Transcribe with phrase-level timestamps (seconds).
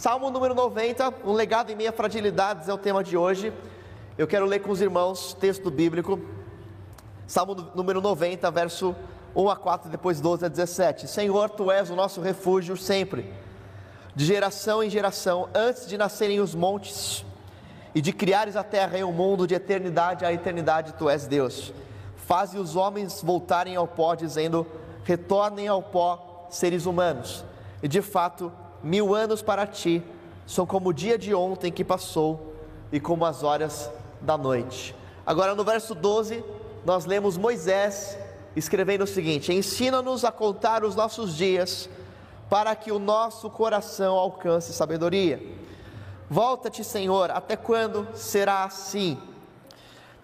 [0.00, 3.52] Salmo número 90, um legado em minha fragilidades é o tema de hoje.
[4.16, 6.18] Eu quero ler com os irmãos texto bíblico.
[7.26, 8.96] Salmo número 90, verso
[9.36, 11.06] 1 a 4, depois 12 a 17.
[11.06, 13.30] Senhor, tu és o nosso refúgio sempre,
[14.16, 17.22] de geração em geração, antes de nascerem os montes
[17.94, 21.74] e de criares a terra e o mundo, de eternidade a eternidade, tu és Deus.
[22.16, 24.66] Faze os homens voltarem ao pó, dizendo:
[25.04, 27.44] retornem ao pó, seres humanos.
[27.82, 28.50] E de fato,
[28.82, 30.02] mil anos para ti
[30.46, 32.54] são como o dia de ontem que passou
[32.90, 33.90] e como as horas
[34.20, 34.94] da noite.
[35.24, 36.44] Agora no verso 12,
[36.84, 38.18] nós lemos Moisés
[38.56, 41.88] escrevendo o seguinte: Ensina-nos a contar os nossos dias,
[42.48, 45.40] para que o nosso coração alcance sabedoria.
[46.28, 49.18] Volta-te, Senhor, até quando será assim?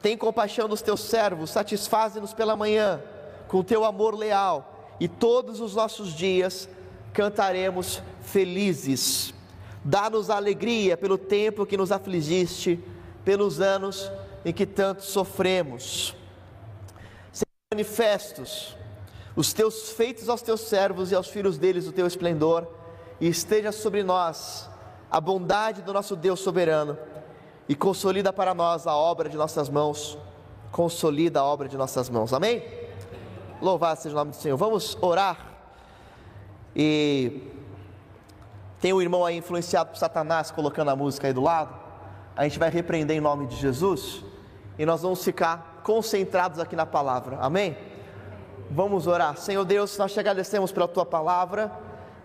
[0.02, 3.00] Tem compaixão dos teus servos, satisfaze-nos pela manhã
[3.48, 6.68] com teu amor leal, e todos os nossos dias
[7.16, 9.32] cantaremos felizes.
[9.82, 12.78] Dá-nos alegria pelo tempo que nos afligiste,
[13.24, 14.12] pelos anos
[14.44, 16.14] em que tanto sofremos.
[17.32, 18.76] Sejam manifestos
[19.34, 22.66] os teus feitos aos teus servos e aos filhos deles o teu esplendor,
[23.18, 24.68] e esteja sobre nós
[25.10, 26.98] a bondade do nosso Deus soberano
[27.66, 30.18] e consolida para nós a obra de nossas mãos,
[30.70, 32.62] consolida a obra de nossas mãos, amém?
[33.62, 34.58] Louvado seja o nome do Senhor.
[34.58, 35.45] Vamos orar.
[36.78, 37.40] E
[38.82, 41.74] tem um irmão aí influenciado por Satanás colocando a música aí do lado.
[42.36, 44.22] A gente vai repreender em nome de Jesus
[44.78, 47.78] e nós vamos ficar concentrados aqui na palavra, amém?
[48.70, 49.38] Vamos orar.
[49.38, 51.72] Senhor Deus, nós te agradecemos pela tua palavra,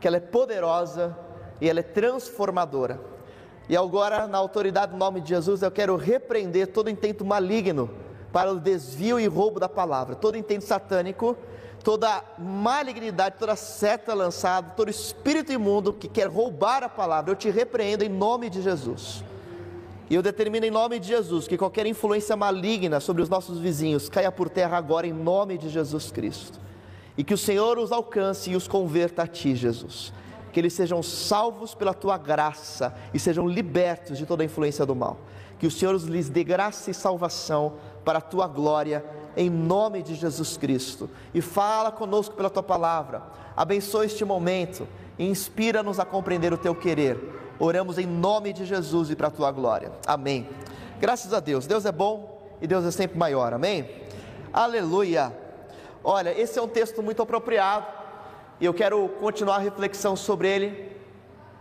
[0.02, 1.18] que ela é poderosa
[1.62, 3.00] e ela é transformadora.
[3.70, 7.90] E agora, na autoridade do nome de Jesus, eu quero repreender todo intento maligno
[8.34, 11.38] para o desvio e roubo da palavra, todo intento satânico,
[11.84, 17.50] toda malignidade, toda seta lançada, todo espírito imundo que quer roubar a palavra, eu te
[17.50, 19.24] repreendo em nome de Jesus.
[20.10, 24.10] E eu determino em nome de Jesus que qualquer influência maligna sobre os nossos vizinhos
[24.10, 26.60] caia por terra agora em nome de Jesus Cristo.
[27.18, 30.12] E que o Senhor os alcance e os converta a ti, Jesus
[30.52, 34.96] que eles sejam salvos pela tua graça e sejam libertos de toda a influência do
[34.96, 35.18] mal.
[35.58, 39.06] Que o Senhor lhes dê graça e salvação para a tua glória,
[39.36, 41.10] em nome de Jesus Cristo.
[41.34, 43.24] E fala conosco pela tua palavra,
[43.56, 44.88] abençoa este momento
[45.18, 47.18] e inspira-nos a compreender o teu querer.
[47.60, 49.92] Oramos em nome de Jesus e para a tua glória.
[50.06, 50.50] Amém.
[51.00, 53.54] Graças a Deus, Deus é bom e Deus é sempre maior.
[53.54, 53.90] Amém.
[54.52, 55.36] Aleluia.
[56.04, 57.86] Olha, esse é um texto muito apropriado
[58.62, 60.96] e eu quero continuar a reflexão sobre ele,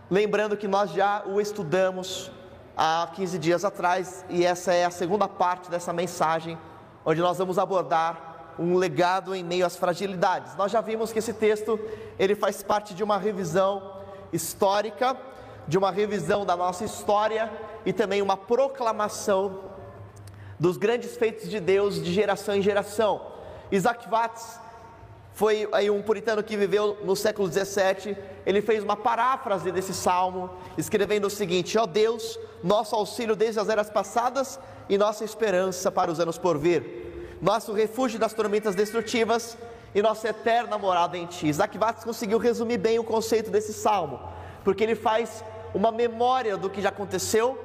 [0.09, 2.31] lembrando que nós já o estudamos
[2.77, 6.57] há 15 dias atrás, e essa é a segunda parte dessa mensagem,
[7.05, 10.55] onde nós vamos abordar um legado em meio às fragilidades.
[10.55, 11.79] Nós já vimos que esse texto,
[12.19, 13.99] ele faz parte de uma revisão
[14.31, 15.17] histórica,
[15.67, 17.51] de uma revisão da nossa história
[17.85, 19.71] e também uma proclamação
[20.59, 23.21] dos grandes feitos de Deus de geração em geração.
[23.71, 24.59] Isaac Watts
[25.41, 28.15] foi aí um puritano que viveu no século 17,
[28.45, 33.59] ele fez uma paráfrase desse salmo, escrevendo o seguinte: Ó oh Deus, nosso auxílio desde
[33.59, 38.75] as eras passadas e nossa esperança para os anos por vir, nosso refúgio das tormentas
[38.75, 39.57] destrutivas
[39.95, 41.47] e nossa eterna morada em Ti.
[41.47, 44.19] Isaac Watts conseguiu resumir bem o conceito desse salmo,
[44.63, 45.43] porque ele faz
[45.73, 47.59] uma memória do que já aconteceu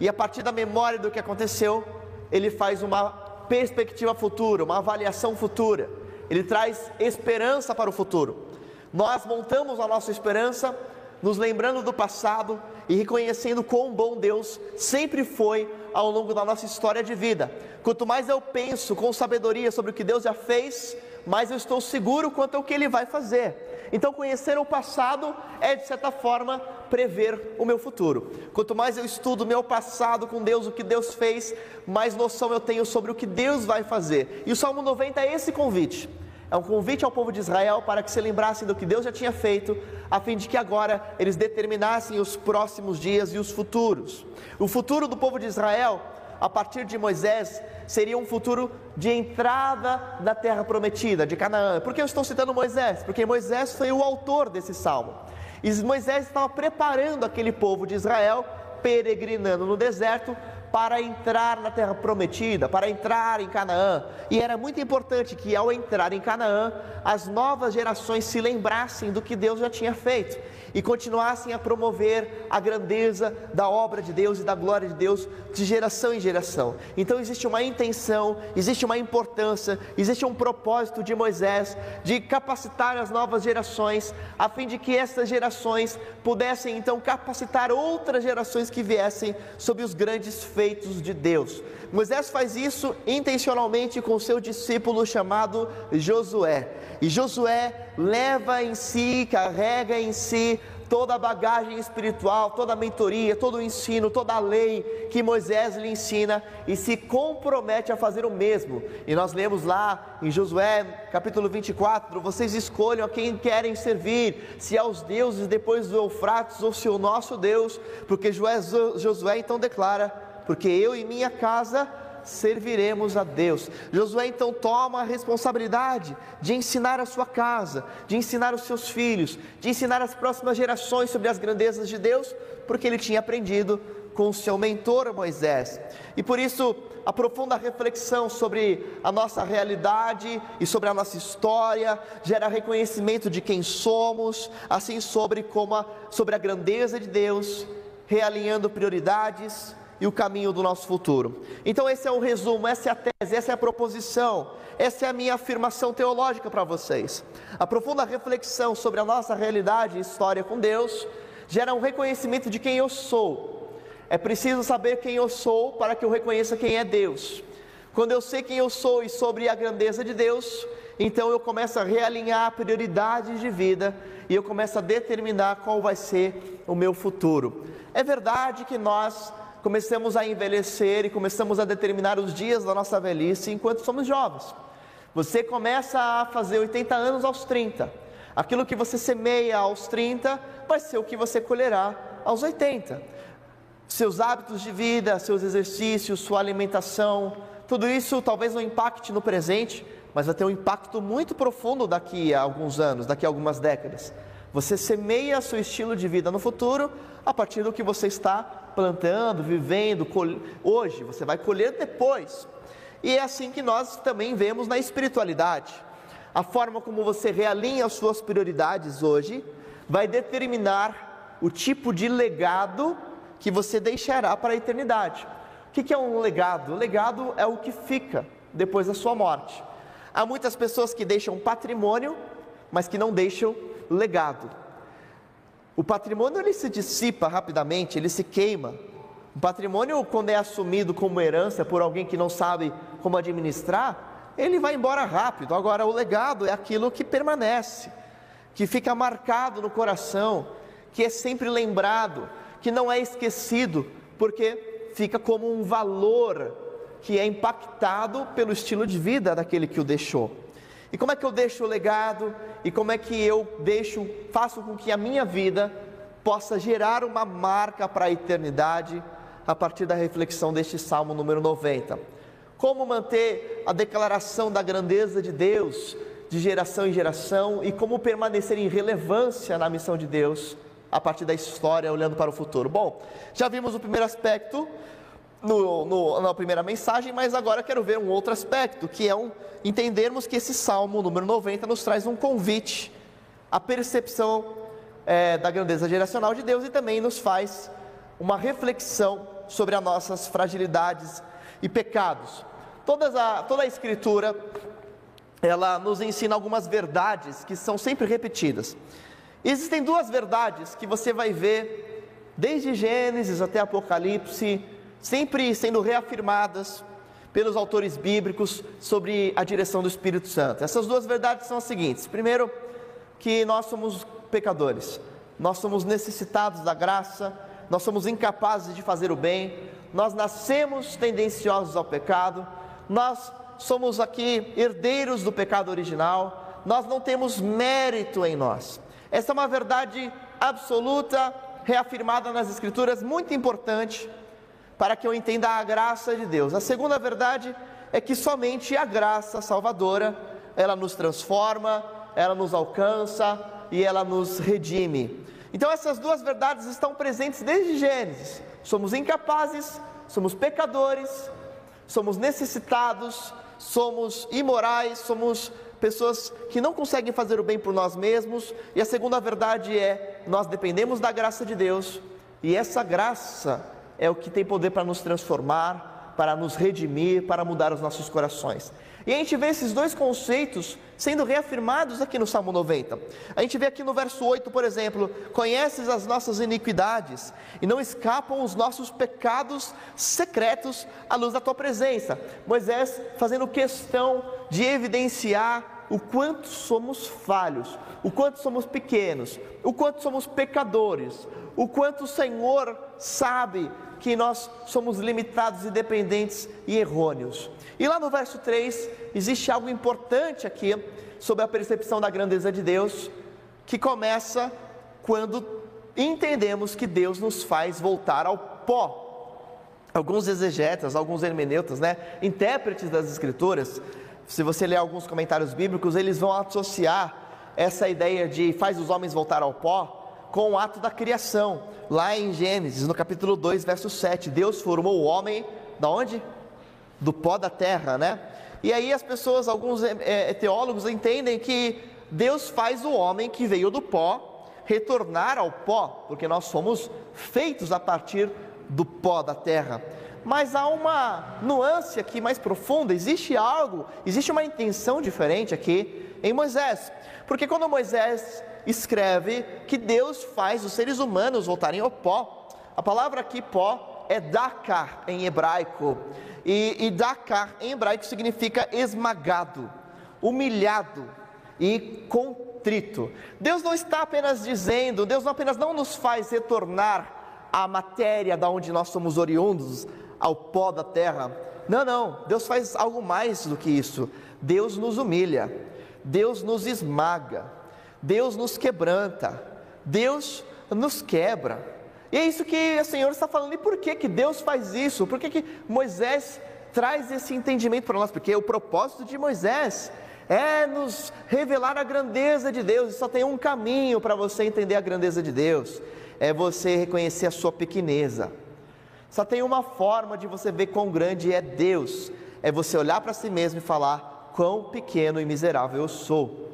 [0.00, 1.84] e a partir da memória do que aconteceu,
[2.32, 3.10] ele faz uma
[3.48, 6.01] perspectiva futura, uma avaliação futura
[6.32, 8.46] ele traz esperança para o futuro.
[8.90, 10.74] Nós montamos a nossa esperança
[11.20, 16.64] nos lembrando do passado e reconhecendo quão bom Deus sempre foi ao longo da nossa
[16.64, 17.52] história de vida.
[17.82, 20.96] Quanto mais eu penso com sabedoria sobre o que Deus já fez,
[21.26, 23.88] mais eu estou seguro quanto ao que Ele vai fazer.
[23.92, 28.32] Então, conhecer o passado é, de certa forma, prever o meu futuro.
[28.52, 31.54] Quanto mais eu estudo o meu passado com Deus, o que Deus fez,
[31.86, 34.42] mais noção eu tenho sobre o que Deus vai fazer.
[34.46, 36.08] E o Salmo 90 é esse convite
[36.52, 39.10] é um convite ao povo de Israel para que se lembrassem do que Deus já
[39.10, 39.74] tinha feito,
[40.10, 44.26] a fim de que agora eles determinassem os próximos dias e os futuros.
[44.58, 46.02] O futuro do povo de Israel,
[46.42, 51.78] a partir de Moisés, seria um futuro de entrada na terra prometida, de Canaã.
[51.78, 53.04] Por que eu estou citando Moisés?
[53.04, 55.14] Porque Moisés foi o autor desse salmo.
[55.62, 58.44] E Moisés estava preparando aquele povo de Israel,
[58.82, 60.36] peregrinando no deserto,
[60.72, 64.04] para entrar na terra prometida, para entrar em Canaã.
[64.28, 66.72] E era muito importante que ao entrar em Canaã,
[67.04, 70.36] as novas gerações se lembrassem do que Deus já tinha feito
[70.74, 75.28] e continuassem a promover a grandeza da obra de Deus e da glória de Deus
[75.52, 76.76] de geração em geração.
[76.96, 83.10] Então existe uma intenção, existe uma importância, existe um propósito de Moisés de capacitar as
[83.10, 89.34] novas gerações, a fim de que essas gerações pudessem então capacitar outras gerações que viessem
[89.58, 91.62] sob os grandes feitos de Deus.
[91.92, 96.70] Moisés faz isso intencionalmente com seu discípulo chamado Josué.
[97.02, 100.58] E Josué leva em si, carrega em si
[100.92, 105.74] toda a bagagem espiritual, toda a mentoria, todo o ensino, toda a lei que Moisés
[105.74, 108.82] lhe ensina e se compromete a fazer o mesmo.
[109.06, 114.76] E nós lemos lá em Josué, capítulo 24: vocês escolham a quem querem servir, se
[114.76, 120.10] aos deuses depois do Eufrates ou se o nosso Deus, porque Josué então declara:
[120.46, 121.88] porque eu e minha casa
[122.24, 123.70] serviremos a Deus.
[123.92, 129.38] Josué então toma a responsabilidade de ensinar a sua casa, de ensinar os seus filhos,
[129.60, 132.34] de ensinar as próximas gerações sobre as grandezas de Deus,
[132.66, 133.80] porque ele tinha aprendido
[134.14, 135.80] com o seu mentor Moisés.
[136.16, 141.98] E por isso, a profunda reflexão sobre a nossa realidade e sobre a nossa história
[142.22, 147.66] gera reconhecimento de quem somos, assim sobre como a, sobre a grandeza de Deus,
[148.06, 151.42] realinhando prioridades, e o caminho do nosso futuro.
[151.64, 155.08] Então, esse é o resumo, essa é a tese, essa é a proposição, essa é
[155.08, 157.22] a minha afirmação teológica para vocês.
[157.56, 161.06] A profunda reflexão sobre a nossa realidade e história com Deus
[161.46, 163.78] gera um reconhecimento de quem eu sou.
[164.10, 167.40] É preciso saber quem eu sou para que eu reconheça quem é Deus.
[167.94, 170.66] Quando eu sei quem eu sou e sobre a grandeza de Deus,
[170.98, 173.94] então eu começo a realinhar prioridades de vida
[174.28, 177.66] e eu começo a determinar qual vai ser o meu futuro.
[177.94, 179.32] É verdade que nós
[179.62, 184.54] começamos a envelhecer e começamos a determinar os dias da nossa velhice enquanto somos jovens.
[185.14, 187.92] Você começa a fazer 80 anos aos 30.
[188.34, 191.94] Aquilo que você semeia aos 30 vai ser o que você colherá
[192.24, 193.00] aos 80.
[193.86, 197.36] Seus hábitos de vida, seus exercícios, sua alimentação,
[197.68, 202.34] tudo isso talvez não impacte no presente, mas vai ter um impacto muito profundo daqui
[202.34, 204.12] a alguns anos, daqui a algumas décadas.
[204.52, 206.90] Você semeia seu estilo de vida no futuro
[207.24, 210.06] a partir do que você está plantando, vivendo,
[210.62, 212.46] hoje, você vai colher depois.
[213.02, 215.72] E é assim que nós também vemos na espiritualidade.
[216.34, 219.44] A forma como você realinha as suas prioridades hoje
[219.88, 222.96] vai determinar o tipo de legado
[223.38, 225.26] que você deixará para a eternidade.
[225.68, 226.74] O que é um legado?
[226.74, 229.62] Legado é o que fica depois da sua morte.
[230.14, 232.16] Há muitas pessoas que deixam patrimônio,
[232.70, 233.56] mas que não deixam
[233.90, 234.50] legado.
[235.74, 238.74] O patrimônio ele se dissipa rapidamente, ele se queima.
[239.34, 244.58] O patrimônio, quando é assumido como herança por alguém que não sabe como administrar, ele
[244.58, 245.54] vai embora rápido.
[245.54, 247.90] Agora, o legado é aquilo que permanece,
[248.54, 250.46] que fica marcado no coração,
[250.92, 252.28] que é sempre lembrado,
[252.60, 256.54] que não é esquecido, porque fica como um valor
[257.00, 260.41] que é impactado pelo estilo de vida daquele que o deixou.
[260.92, 262.34] E como é que eu deixo o legado?
[262.62, 265.72] E como é que eu deixo, faço com que a minha vida
[266.22, 269.02] possa gerar uma marca para a eternidade
[269.46, 271.98] a partir da reflexão deste Salmo número 90?
[272.58, 275.96] Como manter a declaração da grandeza de Deus
[276.28, 280.56] de geração em geração e como permanecer em relevância na missão de Deus
[280.90, 282.68] a partir da história, olhando para o futuro?
[282.68, 283.02] Bom,
[283.34, 284.68] já vimos o primeiro aspecto
[285.42, 289.30] no, no, na primeira mensagem, mas agora quero ver um outro aspecto, que é um,
[289.64, 292.92] entendermos que esse salmo número 90 nos traz um convite
[293.50, 294.56] à percepção
[295.04, 297.70] é, da grandeza geracional de Deus e também nos faz
[298.20, 301.22] uma reflexão sobre as nossas fragilidades
[301.60, 302.44] e pecados.
[303.18, 304.34] A, toda a Escritura
[305.40, 308.76] ela nos ensina algumas verdades que são sempre repetidas.
[309.44, 314.64] Existem duas verdades que você vai ver desde Gênesis até Apocalipse
[315.02, 316.82] sempre sendo reafirmadas
[317.32, 320.62] pelos autores bíblicos sobre a direção do Espírito Santo.
[320.62, 322.50] Essas duas verdades são as seguintes: primeiro,
[323.18, 325.00] que nós somos pecadores,
[325.38, 327.36] nós somos necessitados da graça,
[327.68, 329.58] nós somos incapazes de fazer o bem,
[329.92, 332.46] nós nascemos tendenciosos ao pecado,
[332.88, 338.80] nós somos aqui herdeiros do pecado original, nós não temos mérito em nós.
[339.10, 344.08] Essa é uma verdade absoluta, reafirmada nas Escrituras, muito importante
[344.82, 346.52] para que eu entenda a graça de Deus.
[346.52, 347.54] A segunda verdade
[347.92, 350.12] é que somente a graça salvadora,
[350.56, 351.84] ela nos transforma,
[352.16, 355.24] ela nos alcança e ela nos redime.
[355.54, 358.42] Então essas duas verdades estão presentes desde Gênesis.
[358.64, 361.30] Somos incapazes, somos pecadores,
[361.86, 368.52] somos necessitados, somos imorais, somos pessoas que não conseguem fazer o bem por nós mesmos.
[368.74, 372.00] E a segunda verdade é: nós dependemos da graça de Deus,
[372.42, 373.64] e essa graça
[374.02, 378.08] é o que tem poder para nos transformar, para nos redimir, para mudar os nossos
[378.08, 378.72] corações.
[379.06, 382.98] E a gente vê esses dois conceitos sendo reafirmados aqui no Salmo 90.
[383.36, 387.80] A gente vê aqui no verso 8, por exemplo: Conheces as nossas iniquidades e não
[387.80, 392.18] escapam os nossos pecados secretos à luz da tua presença.
[392.44, 400.02] Moisés fazendo questão de evidenciar o quanto somos falhos, o quanto somos pequenos, o quanto
[400.02, 403.68] somos pecadores, o quanto o Senhor sabe
[403.98, 407.50] que nós somos limitados e dependentes e errôneos.
[407.78, 410.74] E lá no verso 3, existe algo importante aqui
[411.18, 413.10] sobre a percepção da grandeza de Deus,
[413.66, 414.52] que começa
[415.02, 415.44] quando
[415.96, 419.48] entendemos que Deus nos faz voltar ao pó.
[419.92, 423.82] Alguns exegetas, alguns hermeneutas, né, intérpretes das escrituras,
[424.26, 429.12] se você ler alguns comentários bíblicos, eles vão associar essa ideia de faz os homens
[429.12, 430.01] voltar ao pó
[430.32, 431.64] com o ato da criação.
[431.88, 435.44] Lá em Gênesis, no capítulo 2, verso 7, Deus formou o homem
[435.78, 436.20] da onde?
[436.98, 438.18] Do pó da terra, né?
[438.62, 443.70] E aí as pessoas, alguns é, teólogos entendem que Deus faz o homem que veio
[443.70, 448.30] do pó retornar ao pó, porque nós somos feitos a partir
[448.68, 449.82] do pó da terra.
[450.24, 456.32] Mas há uma nuance aqui mais profunda, existe algo, existe uma intenção diferente aqui em
[456.32, 456.92] Moisés.
[457.26, 462.48] Porque quando Moisés escreve que Deus faz os seres humanos voltarem ao pó.
[462.76, 465.96] A palavra aqui pó é dakar em hebraico.
[466.44, 469.70] E, e dakar em hebraico significa esmagado,
[470.20, 471.08] humilhado
[471.58, 473.10] e contrito.
[473.40, 478.48] Deus não está apenas dizendo, Deus não apenas não nos faz retornar à matéria da
[478.48, 479.86] onde nós somos oriundos,
[480.18, 481.30] ao pó da terra.
[481.68, 484.10] Não, não, Deus faz algo mais do que isso.
[484.40, 485.52] Deus nos humilha,
[486.02, 487.61] Deus nos esmaga,
[488.02, 489.40] Deus nos quebranta,
[489.84, 491.72] Deus nos quebra.
[492.10, 493.54] E é isso que o Senhor está falando.
[493.54, 495.06] E por que, que Deus faz isso?
[495.06, 496.40] Por que, que Moisés
[496.72, 498.10] traz esse entendimento para nós?
[498.10, 499.90] Porque o propósito de Moisés
[500.28, 502.94] é nos revelar a grandeza de Deus.
[502.94, 505.80] E só tem um caminho para você entender a grandeza de Deus:
[506.20, 508.30] é você reconhecer a sua pequeneza.
[509.08, 513.14] Só tem uma forma de você ver quão grande é Deus: é você olhar para
[513.14, 516.51] si mesmo e falar quão pequeno e miserável eu sou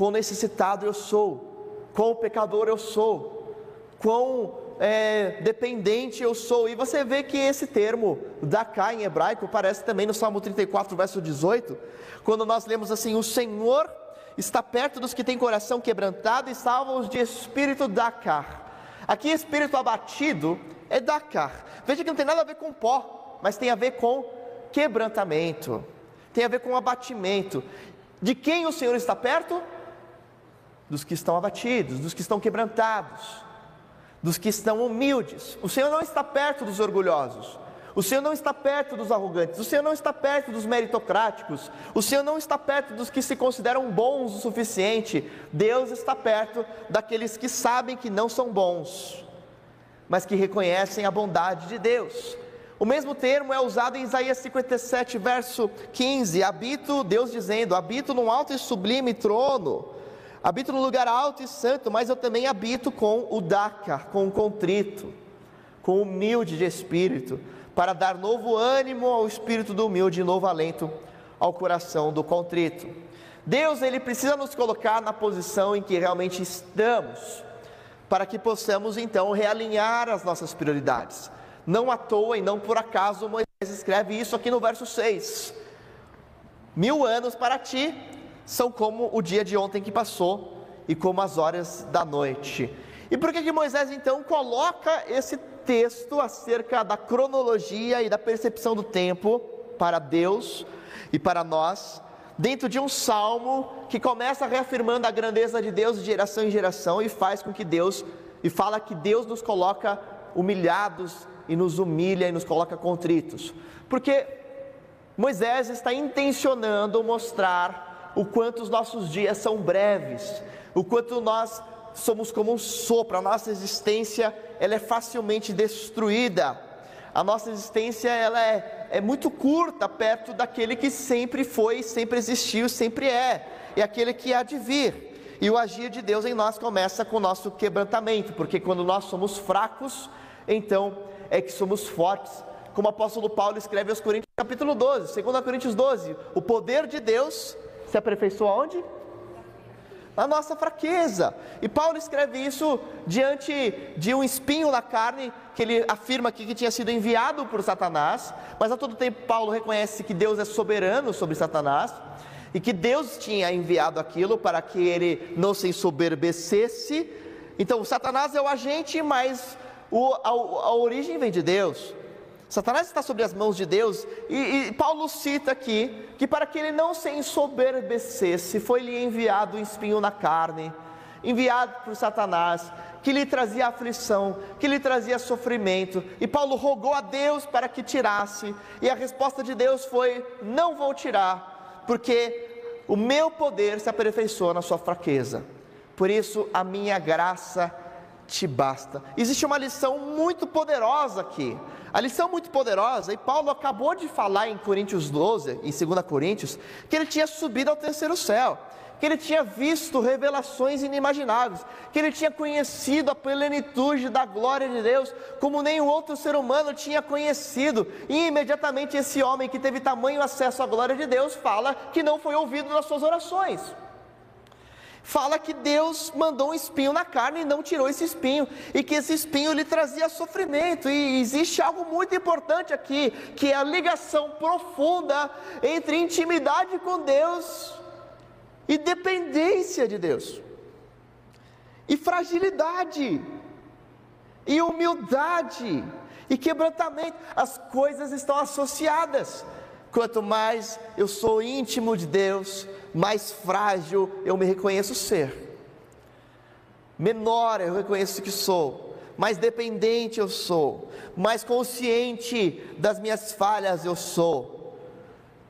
[0.00, 3.54] quão necessitado eu sou, quão pecador eu sou,
[3.98, 6.70] quão é, dependente eu sou.
[6.70, 11.20] E você vê que esse termo, daká em hebraico, parece também no Salmo 34, verso
[11.20, 11.76] 18,
[12.24, 13.90] quando nós lemos assim: O Senhor
[14.38, 19.04] está perto dos que têm coração quebrantado e salva-os de espírito dakar.
[19.06, 21.82] Aqui, espírito abatido é dakar.
[21.84, 24.24] Veja que não tem nada a ver com pó, mas tem a ver com
[24.72, 25.84] quebrantamento,
[26.32, 27.62] tem a ver com abatimento.
[28.22, 29.62] De quem o Senhor está perto?
[30.90, 33.22] Dos que estão abatidos, dos que estão quebrantados,
[34.20, 35.56] dos que estão humildes.
[35.62, 37.58] O Senhor não está perto dos orgulhosos.
[37.94, 42.00] O Senhor não está perto dos arrogantes, o Senhor não está perto dos meritocráticos, o
[42.00, 45.28] Senhor não está perto dos que se consideram bons o suficiente.
[45.52, 49.24] Deus está perto daqueles que sabem que não são bons,
[50.08, 52.36] mas que reconhecem a bondade de Deus.
[52.78, 58.30] O mesmo termo é usado em Isaías 57, verso 15: habito, Deus dizendo, habito num
[58.30, 59.99] alto e sublime trono
[60.42, 64.30] Habito no lugar alto e santo, mas eu também habito com o Dakar, com o
[64.30, 65.12] contrito,
[65.82, 67.38] com o humilde de espírito,
[67.74, 70.90] para dar novo ânimo ao espírito do humilde e novo alento
[71.38, 72.86] ao coração do contrito.
[73.44, 77.42] Deus, ele precisa nos colocar na posição em que realmente estamos,
[78.08, 81.30] para que possamos então realinhar as nossas prioridades.
[81.66, 85.54] Não à toa e não por acaso Moisés escreve isso aqui no verso 6.
[86.74, 87.94] Mil anos para ti,
[88.50, 92.68] são como o dia de ontem que passou e como as horas da noite.
[93.08, 98.74] E por que, que Moisés então coloca esse texto acerca da cronologia e da percepção
[98.74, 99.38] do tempo
[99.78, 100.66] para Deus
[101.12, 102.02] e para nós,
[102.36, 107.00] dentro de um salmo que começa reafirmando a grandeza de Deus de geração em geração
[107.00, 108.04] e faz com que Deus,
[108.42, 109.96] e fala que Deus nos coloca
[110.34, 113.54] humilhados e nos humilha e nos coloca contritos?
[113.88, 114.26] Porque
[115.16, 120.42] Moisés está intencionando mostrar o quanto os nossos dias são breves,
[120.74, 121.62] o quanto nós
[121.94, 126.58] somos como um sopro, a nossa existência ela é facilmente destruída,
[127.12, 132.68] a nossa existência ela é, é muito curta perto daquele que sempre foi, sempre existiu,
[132.68, 135.10] sempre é, e aquele que há de vir.
[135.40, 139.04] E o agir de Deus em nós começa com o nosso quebrantamento, porque quando nós
[139.04, 140.10] somos fracos,
[140.46, 140.98] então
[141.30, 142.44] é que somos fortes.
[142.74, 147.00] Como o apóstolo Paulo escreve aos Coríntios, capítulo 12, 2 Coríntios 12: o poder de
[147.00, 147.56] Deus
[147.90, 148.84] se aperfeiçoa onde?
[150.16, 151.34] Na nossa fraqueza.
[151.62, 156.54] E Paulo escreve isso diante de um espinho na carne, que ele afirma aqui que
[156.54, 161.12] tinha sido enviado por Satanás, mas a todo tempo Paulo reconhece que Deus é soberano
[161.12, 161.92] sobre Satanás
[162.52, 167.10] e que Deus tinha enviado aquilo para que ele não se ensoberbecesse.
[167.58, 169.56] Então, Satanás é o agente, mas
[169.90, 171.94] o, a, a origem vem de Deus.
[172.50, 176.58] Satanás está sobre as mãos de Deus, e, e, Paulo cita aqui que para que
[176.58, 180.72] ele não se ensoberbecesse, foi-lhe enviado um espinho na carne,
[181.22, 182.72] enviado por Satanás,
[183.04, 187.84] que lhe trazia aflição, que lhe trazia sofrimento, e Paulo rogou a Deus para que
[187.84, 188.52] tirasse,
[188.82, 194.54] e a resposta de Deus foi: Não vou tirar, porque o meu poder se aperfeiçoa
[194.54, 195.44] na sua fraqueza,
[195.94, 197.72] por isso a minha graça
[198.30, 199.02] te basta.
[199.16, 201.58] Existe uma lição muito poderosa aqui.
[201.92, 206.56] A lição muito poderosa, e Paulo acabou de falar em Coríntios 12, em 2 Coríntios,
[206.88, 208.56] que ele tinha subido ao terceiro céu,
[209.00, 214.80] que ele tinha visto revelações inimagináveis, que ele tinha conhecido a plenitude da glória de
[214.80, 220.22] Deus, como nenhum outro ser humano tinha conhecido, e imediatamente esse homem que teve tamanho
[220.22, 223.60] acesso à glória de Deus fala que não foi ouvido nas suas orações
[225.02, 228.94] fala que Deus mandou um espinho na carne e não tirou esse espinho, e que
[228.94, 230.88] esse espinho lhe trazia sofrimento.
[230.88, 235.30] E existe algo muito importante aqui, que é a ligação profunda
[235.62, 237.74] entre intimidade com Deus
[238.68, 240.40] e dependência de Deus.
[241.88, 243.20] E fragilidade,
[244.46, 245.84] e humildade,
[246.28, 249.44] e quebrantamento, as coisas estão associadas.
[249.92, 255.58] Quanto mais eu sou íntimo de Deus, mais frágil eu me reconheço ser.
[256.98, 263.96] Menor eu reconheço que sou, mais dependente eu sou, mais consciente das minhas falhas eu
[263.96, 264.76] sou.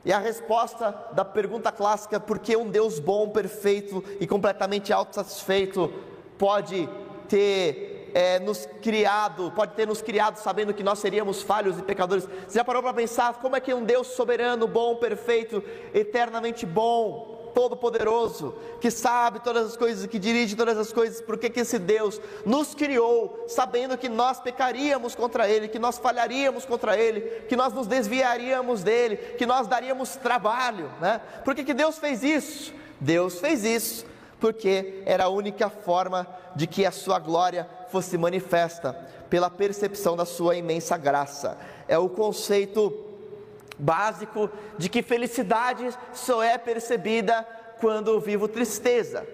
[0.03, 5.93] E a resposta da pergunta clássica, por que um Deus bom, perfeito e completamente autossatisfeito
[6.39, 6.89] pode
[7.27, 12.27] ter é, nos criado, pode ter nos criado sabendo que nós seríamos falhos e pecadores.
[12.47, 15.63] Você já parou para pensar como é que um Deus soberano, bom, perfeito,
[15.93, 21.49] eternamente bom, todo-poderoso, que sabe todas as coisas, que dirige todas as coisas, por que,
[21.49, 26.97] que esse Deus nos criou sabendo que nós pecaríamos contra Ele, que nós falharíamos contra
[26.97, 31.21] Ele, que nós nos desviaríamos dele, que nós daríamos trabalho, né?
[31.43, 32.73] Por que, que Deus fez isso?
[32.99, 34.10] Deus fez isso
[34.41, 38.93] porque era a única forma de que a sua glória fosse manifesta,
[39.29, 41.57] pela percepção da sua imensa graça.
[41.87, 42.91] É o conceito
[43.77, 47.47] básico de que felicidade só é percebida
[47.79, 49.25] quando vivo tristeza.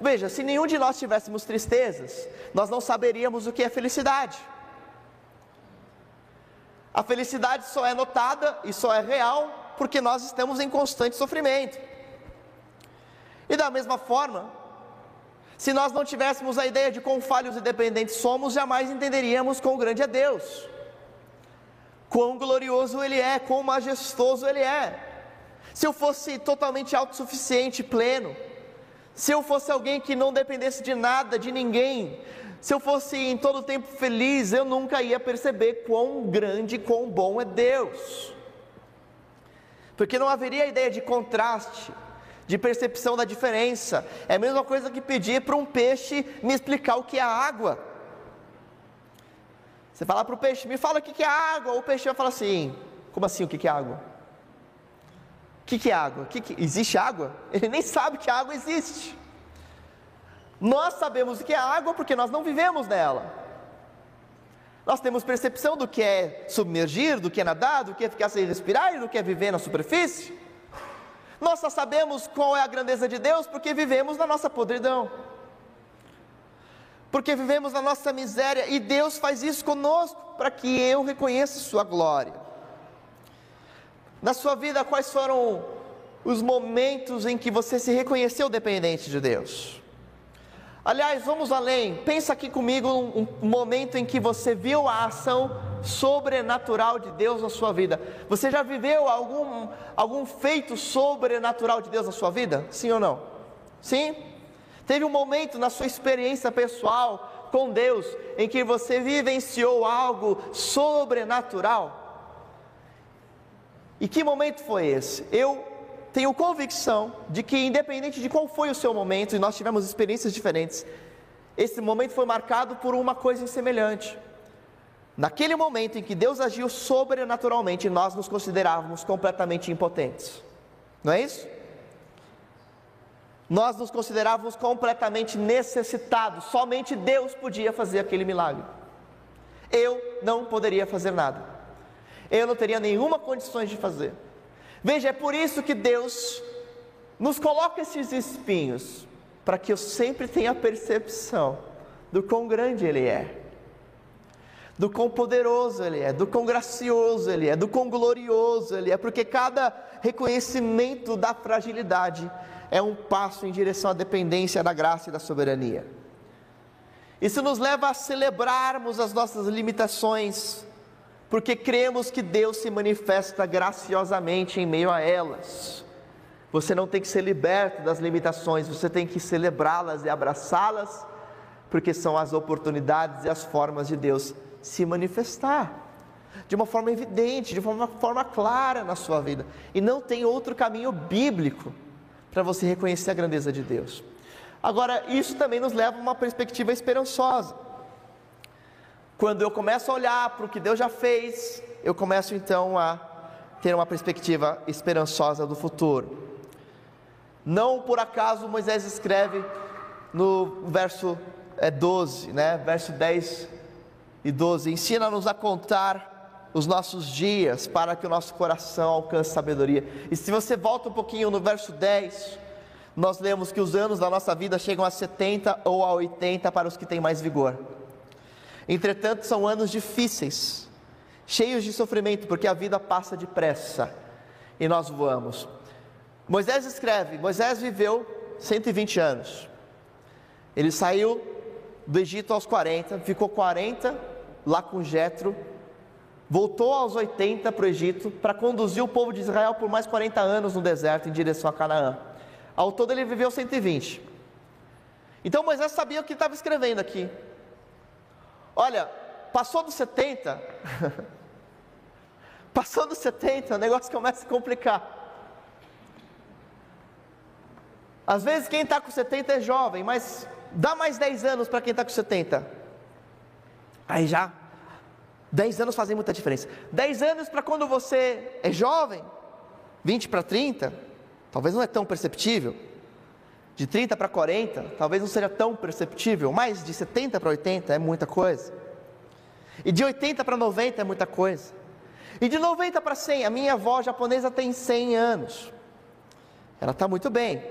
[0.00, 4.36] Veja, se nenhum de nós tivéssemos tristezas, nós não saberíamos o que é felicidade.
[6.92, 11.78] A felicidade só é notada e só é real porque nós estamos em constante sofrimento.
[13.48, 14.50] E da mesma forma,
[15.56, 19.76] se nós não tivéssemos a ideia de quão falhos e dependentes somos, jamais entenderíamos quão
[19.76, 20.68] grande é Deus,
[22.08, 25.00] quão glorioso Ele é, quão majestoso Ele é.
[25.72, 28.36] Se eu fosse totalmente autossuficiente, pleno,
[29.14, 32.20] se eu fosse alguém que não dependesse de nada, de ninguém,
[32.60, 37.40] se eu fosse em todo tempo feliz, eu nunca ia perceber quão grande, quão bom
[37.40, 38.34] é Deus,
[39.96, 41.92] porque não haveria ideia de contraste
[42.46, 44.06] de percepção da diferença.
[44.28, 47.78] É a mesma coisa que pedir para um peixe me explicar o que é água.
[49.92, 52.28] Você fala para o peixe, me fala o que é água, o peixe vai falar
[52.28, 52.76] assim:
[53.12, 54.00] como assim o que é água?
[55.62, 56.26] O que é água?
[56.26, 56.62] Que que...
[56.62, 57.34] Existe água?
[57.52, 59.16] Ele nem sabe que água existe.
[60.60, 63.46] Nós sabemos o que é água porque nós não vivemos nela.
[64.86, 68.28] Nós temos percepção do que é submergir, do que é nadar, do que é ficar
[68.28, 70.45] sem respirar e do que é viver na superfície.
[71.40, 75.10] Nós só sabemos qual é a grandeza de Deus porque vivemos na nossa podridão,
[77.10, 81.84] porque vivemos na nossa miséria e Deus faz isso conosco para que eu reconheça Sua
[81.84, 82.34] glória.
[84.22, 85.62] Na sua vida, quais foram
[86.24, 89.80] os momentos em que você se reconheceu dependente de Deus?
[90.84, 95.50] Aliás, vamos além, pensa aqui comigo um, um momento em que você viu a ação
[95.86, 98.00] sobrenatural de Deus na sua vida.
[98.28, 102.66] Você já viveu algum, algum feito sobrenatural de Deus na sua vida?
[102.70, 103.22] Sim ou não?
[103.80, 104.16] Sim?
[104.86, 112.02] Teve um momento na sua experiência pessoal com Deus em que você vivenciou algo sobrenatural?
[114.00, 115.26] E que momento foi esse?
[115.32, 115.64] Eu
[116.12, 120.32] tenho convicção de que, independente de qual foi o seu momento, e nós tivemos experiências
[120.32, 120.84] diferentes,
[121.56, 124.18] esse momento foi marcado por uma coisa semelhante.
[125.16, 130.42] Naquele momento em que Deus agiu sobrenaturalmente, nós nos considerávamos completamente impotentes.
[131.02, 131.46] Não é isso?
[133.48, 138.62] Nós nos considerávamos completamente necessitados, somente Deus podia fazer aquele milagre.
[139.70, 141.42] Eu não poderia fazer nada.
[142.30, 144.12] Eu não teria nenhuma condições de fazer.
[144.82, 146.42] Veja, é por isso que Deus
[147.18, 149.06] nos coloca esses espinhos,
[149.44, 151.58] para que eu sempre tenha a percepção
[152.12, 153.45] do quão grande Ele é,
[154.78, 158.96] do quão poderoso Ele é, do quão gracioso Ele é, do quão glorioso Ele é,
[158.96, 162.30] porque cada reconhecimento da fragilidade
[162.70, 165.86] é um passo em direção à dependência da graça e da soberania.
[167.20, 170.64] Isso nos leva a celebrarmos as nossas limitações,
[171.30, 175.84] porque cremos que Deus se manifesta graciosamente em meio a elas.
[176.52, 181.06] Você não tem que ser liberto das limitações, você tem que celebrá-las e abraçá-las,
[181.70, 184.34] porque são as oportunidades e as formas de Deus
[184.66, 185.84] se manifestar
[186.48, 189.46] de uma forma evidente, de uma forma clara na sua vida.
[189.72, 191.72] E não tem outro caminho bíblico
[192.30, 194.02] para você reconhecer a grandeza de Deus.
[194.62, 197.54] Agora, isso também nos leva a uma perspectiva esperançosa.
[199.16, 202.98] Quando eu começo a olhar para o que Deus já fez, eu começo então a
[203.62, 206.28] ter uma perspectiva esperançosa do futuro.
[207.44, 209.42] Não por acaso Moisés escreve
[210.12, 211.16] no verso
[211.78, 212.56] 12, é, né?
[212.58, 213.56] verso 10
[214.26, 219.86] e 12: Ensina-nos a contar os nossos dias para que o nosso coração alcance sabedoria.
[220.10, 222.36] E se você volta um pouquinho no verso 10,
[222.96, 226.66] nós lemos que os anos da nossa vida chegam a 70 ou a 80 para
[226.66, 227.56] os que têm mais vigor.
[228.68, 230.68] Entretanto, são anos difíceis,
[231.24, 233.94] cheios de sofrimento, porque a vida passa depressa
[234.58, 235.48] e nós voamos.
[236.26, 238.04] Moisés escreve: Moisés viveu
[238.40, 239.48] 120 anos.
[240.56, 241.22] Ele saiu
[241.86, 244.15] do Egito aos 40, ficou 40
[244.46, 245.34] lá com Jetro,
[246.30, 250.20] voltou aos 80 para o Egito para conduzir o povo de Israel por mais 40
[250.20, 251.98] anos no deserto em direção a Canaã.
[252.54, 254.00] Ao todo ele viveu 120.
[255.24, 257.10] Então Moisés sabia o que estava escrevendo aqui.
[258.54, 258.86] Olha,
[259.32, 260.40] passou dos 70,
[262.54, 264.96] passou dos 70, o negócio começa a complicar.
[268.06, 271.72] Às vezes quem está com 70 é jovem, mas dá mais 10 anos para quem
[271.72, 272.65] está com 70.
[273.88, 274.32] Aí já,
[275.30, 276.48] 10 anos fazem muita diferença.
[276.72, 279.02] 10 anos para quando você é jovem,
[279.84, 280.72] 20 para 30,
[281.30, 282.54] talvez não é tão perceptível.
[283.54, 287.78] De 30 para 40, talvez não seja tão perceptível, mas de 70 para 80 é
[287.78, 288.52] muita coisa.
[289.64, 291.54] E de 80 para 90 é muita coisa.
[292.20, 295.52] E de 90 para 100, a minha avó japonesa tem 100 anos.
[296.60, 297.42] Ela está muito bem.